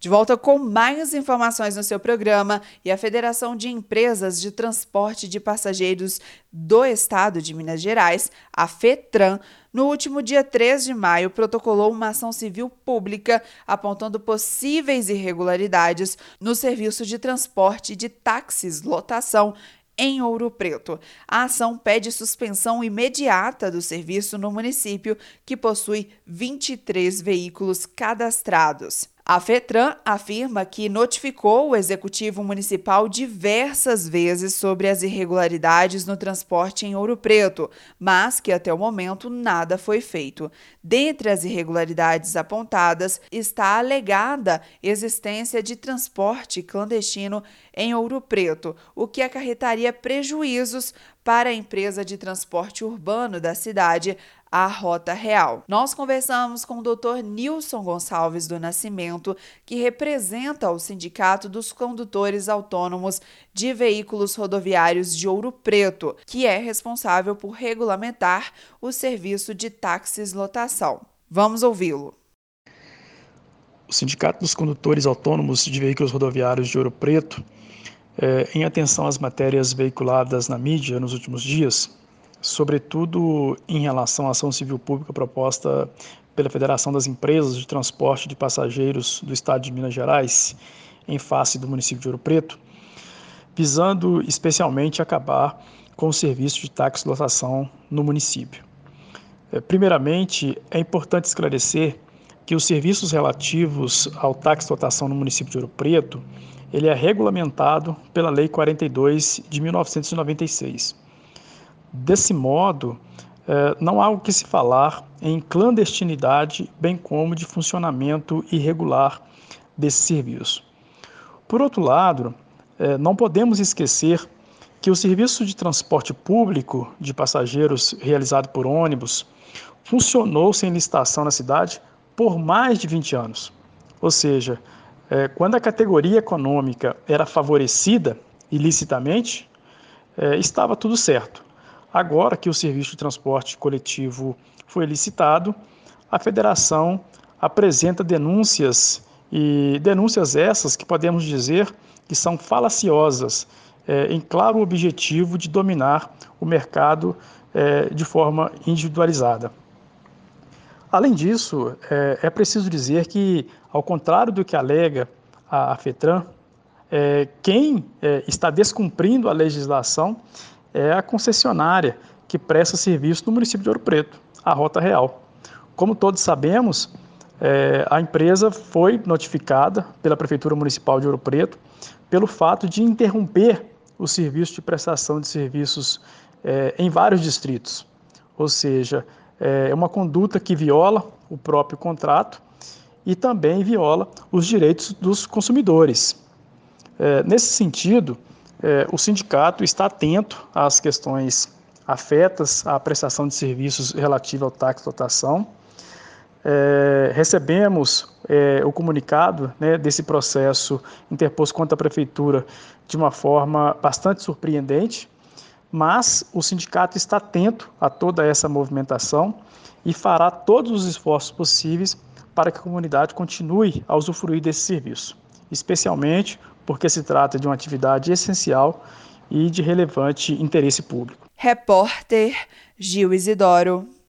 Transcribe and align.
De 0.00 0.08
volta 0.08 0.34
com 0.34 0.58
mais 0.58 1.12
informações 1.12 1.76
no 1.76 1.82
seu 1.82 2.00
programa 2.00 2.62
e 2.82 2.90
a 2.90 2.96
Federação 2.96 3.54
de 3.54 3.68
Empresas 3.68 4.40
de 4.40 4.50
Transporte 4.50 5.28
de 5.28 5.38
Passageiros 5.38 6.22
do 6.50 6.86
Estado 6.86 7.42
de 7.42 7.52
Minas 7.52 7.82
Gerais, 7.82 8.32
a 8.50 8.66
FETRAN, 8.66 9.38
no 9.70 9.84
último 9.84 10.22
dia 10.22 10.42
3 10.42 10.86
de 10.86 10.94
maio, 10.94 11.28
protocolou 11.28 11.92
uma 11.92 12.08
ação 12.08 12.32
civil 12.32 12.70
pública 12.70 13.42
apontando 13.66 14.18
possíveis 14.18 15.10
irregularidades 15.10 16.16
no 16.40 16.54
serviço 16.54 17.04
de 17.04 17.18
transporte 17.18 17.94
de 17.94 18.08
táxis 18.08 18.80
lotação 18.80 19.54
em 19.98 20.22
Ouro 20.22 20.50
Preto. 20.50 20.98
A 21.28 21.42
ação 21.42 21.76
pede 21.76 22.10
suspensão 22.10 22.82
imediata 22.82 23.70
do 23.70 23.82
serviço 23.82 24.38
no 24.38 24.50
município, 24.50 25.14
que 25.44 25.58
possui 25.58 26.08
23 26.26 27.20
veículos 27.20 27.84
cadastrados. 27.84 29.06
A 29.24 29.38
FETRAN 29.38 29.96
afirma 30.04 30.64
que 30.64 30.88
notificou 30.88 31.70
o 31.70 31.76
executivo 31.76 32.42
municipal 32.42 33.08
diversas 33.08 34.08
vezes 34.08 34.54
sobre 34.54 34.88
as 34.88 35.02
irregularidades 35.02 36.06
no 36.06 36.16
transporte 36.16 36.86
em 36.86 36.96
Ouro 36.96 37.16
Preto, 37.16 37.70
mas 37.98 38.40
que 38.40 38.50
até 38.50 38.72
o 38.72 38.78
momento 38.78 39.28
nada 39.28 39.76
foi 39.76 40.00
feito. 40.00 40.50
Dentre 40.82 41.28
as 41.28 41.44
irregularidades 41.44 42.34
apontadas 42.34 43.20
está 43.30 43.64
a 43.64 43.78
alegada 43.78 44.62
existência 44.82 45.62
de 45.62 45.76
transporte 45.76 46.62
clandestino 46.62 47.42
em 47.76 47.94
Ouro 47.94 48.20
Preto, 48.20 48.74
o 48.94 49.06
que 49.06 49.22
acarretaria 49.22 49.92
prejuízos 49.92 50.94
para 51.22 51.50
a 51.50 51.54
empresa 51.54 52.04
de 52.04 52.16
transporte 52.16 52.84
urbano 52.84 53.40
da 53.40 53.54
cidade, 53.54 54.16
a 54.50 54.66
Rota 54.66 55.12
Real. 55.12 55.62
Nós 55.68 55.94
conversamos 55.94 56.64
com 56.64 56.78
o 56.78 56.82
Dr. 56.82 57.22
Nilson 57.22 57.82
Gonçalves 57.82 58.48
do 58.48 58.58
Nascimento, 58.58 59.36
que 59.64 59.76
representa 59.76 60.70
o 60.70 60.78
Sindicato 60.78 61.48
dos 61.48 61.72
Condutores 61.72 62.48
Autônomos 62.48 63.20
de 63.54 63.72
Veículos 63.72 64.34
Rodoviários 64.34 65.16
de 65.16 65.28
Ouro 65.28 65.52
Preto, 65.52 66.16
que 66.26 66.46
é 66.46 66.58
responsável 66.58 67.36
por 67.36 67.50
regulamentar 67.50 68.52
o 68.80 68.90
serviço 68.90 69.54
de 69.54 69.70
táxis 69.70 70.32
lotação. 70.32 71.00
Vamos 71.30 71.62
ouvi-lo. 71.62 72.14
O 73.86 73.92
Sindicato 73.92 74.40
dos 74.40 74.54
Condutores 74.54 75.06
Autônomos 75.06 75.64
de 75.64 75.78
Veículos 75.78 76.10
Rodoviários 76.10 76.68
de 76.68 76.78
Ouro 76.78 76.90
Preto, 76.90 77.44
é, 78.18 78.48
em 78.54 78.64
atenção 78.64 79.06
às 79.06 79.18
matérias 79.18 79.72
veiculadas 79.72 80.48
na 80.48 80.58
mídia 80.58 80.98
nos 81.00 81.12
últimos 81.12 81.42
dias, 81.42 81.96
sobretudo 82.40 83.56
em 83.68 83.80
relação 83.80 84.28
à 84.28 84.30
ação 84.30 84.50
civil 84.50 84.78
pública 84.78 85.12
proposta 85.12 85.88
pela 86.34 86.48
Federação 86.48 86.92
das 86.92 87.06
Empresas 87.06 87.56
de 87.56 87.66
Transporte 87.66 88.28
de 88.28 88.36
Passageiros 88.36 89.20
do 89.22 89.32
Estado 89.32 89.62
de 89.62 89.72
Minas 89.72 89.92
Gerais, 89.92 90.56
em 91.06 91.18
face 91.18 91.58
do 91.58 91.68
município 91.68 92.00
de 92.00 92.08
Ouro 92.08 92.18
Preto, 92.18 92.58
visando 93.54 94.22
especialmente 94.22 95.02
acabar 95.02 95.62
com 95.96 96.08
o 96.08 96.12
serviço 96.12 96.60
de 96.60 96.70
táxi 96.70 97.06
lotação 97.06 97.68
no 97.90 98.02
município. 98.02 98.64
É, 99.52 99.60
primeiramente, 99.60 100.56
é 100.70 100.78
importante 100.78 101.24
esclarecer 101.24 101.98
que 102.46 102.54
os 102.54 102.64
serviços 102.64 103.12
relativos 103.12 104.08
ao 104.16 104.34
táxi 104.34 104.70
lotação 104.70 105.08
no 105.08 105.14
município 105.14 105.50
de 105.50 105.58
Ouro 105.58 105.68
Preto, 105.68 106.22
ele 106.72 106.88
é 106.88 106.94
regulamentado 106.94 107.96
pela 108.12 108.30
Lei 108.30 108.48
42 108.48 109.42
de 109.48 109.60
1996. 109.60 110.96
Desse 111.92 112.32
modo, 112.32 112.98
é, 113.48 113.76
não 113.80 114.00
há 114.00 114.08
o 114.08 114.20
que 114.20 114.32
se 114.32 114.44
falar 114.44 115.04
em 115.20 115.40
clandestinidade, 115.40 116.70
bem 116.80 116.96
como 116.96 117.34
de 117.34 117.44
funcionamento 117.44 118.44
irregular 118.52 119.20
desse 119.76 120.02
serviço. 120.02 120.62
Por 121.48 121.60
outro 121.60 121.82
lado, 121.82 122.34
é, 122.78 122.96
não 122.96 123.16
podemos 123.16 123.58
esquecer 123.58 124.28
que 124.80 124.90
o 124.90 124.96
serviço 124.96 125.44
de 125.44 125.54
transporte 125.54 126.14
público 126.14 126.92
de 126.98 127.12
passageiros 127.12 127.94
realizado 128.00 128.48
por 128.48 128.66
ônibus 128.66 129.26
funcionou 129.84 130.52
sem 130.52 130.70
licitação 130.70 131.24
na 131.24 131.30
cidade 131.30 131.82
por 132.14 132.38
mais 132.38 132.78
de 132.78 132.86
20 132.86 133.16
anos. 133.16 133.52
Ou 134.00 134.10
seja, 134.10 134.60
é, 135.10 135.28
quando 135.28 135.56
a 135.56 135.60
categoria 135.60 136.18
econômica 136.18 136.96
era 137.06 137.26
favorecida 137.26 138.16
ilicitamente, 138.50 139.48
estava 140.38 140.76
tudo 140.76 140.96
certo. 140.96 141.42
Agora 141.92 142.36
que 142.36 142.50
o 142.50 142.54
serviço 142.54 142.90
de 142.90 142.96
transporte 142.98 143.56
coletivo 143.56 144.36
foi 144.66 144.84
licitado, 144.86 145.54
a 146.10 146.18
federação 146.18 147.00
apresenta 147.40 148.04
denúncias 148.04 149.02
e 149.32 149.78
denúncias 149.80 150.36
essas 150.36 150.76
que 150.76 150.84
podemos 150.84 151.24
dizer 151.24 151.72
que 152.06 152.14
são 152.14 152.36
falaciosas, 152.36 153.46
é, 153.86 154.12
em 154.12 154.20
claro 154.20 154.60
objetivo 154.60 155.38
de 155.38 155.48
dominar 155.48 156.12
o 156.40 156.46
mercado 156.46 157.16
é, 157.54 157.88
de 157.90 158.04
forma 158.04 158.52
individualizada. 158.66 159.52
Além 160.90 161.12
disso, 161.14 161.76
é, 161.88 162.18
é, 162.22 162.30
preciso 162.30 162.68
dizer 162.68 163.06
que, 163.06 163.46
ao 163.72 163.82
contrário 163.82 164.32
do 164.32 164.44
que 164.44 164.56
alega 164.56 165.08
a, 165.48 165.72
a 165.72 165.76
FETRAN, 165.76 166.26
é, 166.90 167.28
quem 167.42 167.84
é, 168.02 168.24
está 168.26 168.50
descumprindo 168.50 169.28
a 169.28 169.32
legislação 169.32 170.16
é 170.74 170.92
a 170.92 171.02
concessionária 171.02 171.96
que 172.26 172.38
presta 172.38 172.76
serviço 172.76 173.24
no 173.26 173.32
município 173.32 173.62
de 173.62 173.68
Ouro 173.68 173.80
Preto, 173.80 174.20
a 174.44 174.52
Rota 174.52 174.80
Real. 174.80 175.22
Como 175.76 175.94
todos 175.94 176.20
sabemos, 176.20 176.92
é, 177.40 177.86
a 177.88 178.00
empresa 178.00 178.50
foi 178.50 179.00
notificada 179.06 179.86
pela 180.02 180.16
Prefeitura 180.16 180.56
Municipal 180.56 181.00
de 181.00 181.06
Ouro 181.06 181.18
Preto 181.18 181.58
pelo 182.08 182.26
fato 182.26 182.68
de 182.68 182.82
interromper 182.82 183.64
o 183.96 184.08
serviço 184.08 184.54
de 184.54 184.62
prestação 184.62 185.20
de 185.20 185.28
serviços 185.28 186.00
é, 186.42 186.74
em 186.76 186.90
vários 186.90 187.20
distritos. 187.20 187.86
Ou 188.36 188.48
seja, 188.48 189.06
é 189.40 189.74
uma 189.74 189.88
conduta 189.88 190.38
que 190.38 190.54
viola 190.54 191.10
o 191.30 191.38
próprio 191.38 191.78
contrato 191.78 192.42
e 193.06 193.14
também 193.14 193.64
viola 193.64 194.08
os 194.30 194.46
direitos 194.46 194.92
dos 194.92 195.26
consumidores. 195.26 196.16
É, 196.98 197.22
nesse 197.22 197.46
sentido, 197.46 198.16
é, 198.62 198.86
o 198.92 198.98
sindicato 198.98 199.64
está 199.64 199.86
atento 199.86 200.46
às 200.54 200.78
questões 200.80 201.52
afetas 201.86 202.66
à 202.66 202.78
prestação 202.78 203.26
de 203.26 203.34
serviços 203.34 203.92
relativa 203.92 204.44
ao 204.44 204.50
táxi 204.50 204.84
dotação. 204.84 205.46
É, 206.44 207.10
recebemos 207.14 208.08
é, 208.28 208.62
o 208.64 208.72
comunicado 208.72 209.52
né, 209.58 209.76
desse 209.76 210.02
processo 210.02 210.80
interposto 211.10 211.54
contra 211.54 211.74
a 211.74 211.76
prefeitura 211.78 212.46
de 212.86 212.96
uma 212.96 213.10
forma 213.10 213.76
bastante 213.80 214.22
surpreendente, 214.22 215.08
mas 215.70 216.24
o 216.32 216.42
sindicato 216.42 216.96
está 216.96 217.18
atento 217.18 217.70
a 217.80 217.88
toda 217.88 218.24
essa 218.24 218.48
movimentação 218.48 219.34
e 219.84 219.92
fará 219.92 220.30
todos 220.30 220.70
os 220.72 220.84
esforços 220.84 221.30
possíveis 221.30 221.96
para 222.34 222.50
que 222.50 222.58
a 222.58 222.62
comunidade 222.62 223.14
continue 223.14 223.84
a 223.86 223.96
usufruir 223.96 224.40
desse 224.40 224.60
serviço, 224.60 225.16
especialmente 225.50 226.38
porque 226.66 226.88
se 226.88 227.02
trata 227.02 227.38
de 227.38 227.46
uma 227.46 227.54
atividade 227.54 228.12
essencial 228.12 228.84
e 229.30 229.50
de 229.50 229.62
relevante 229.62 230.32
interesse 230.40 230.82
público. 230.82 231.28
Repórter 231.36 232.34
Gil 232.78 233.14
Isidoro. 233.14 233.88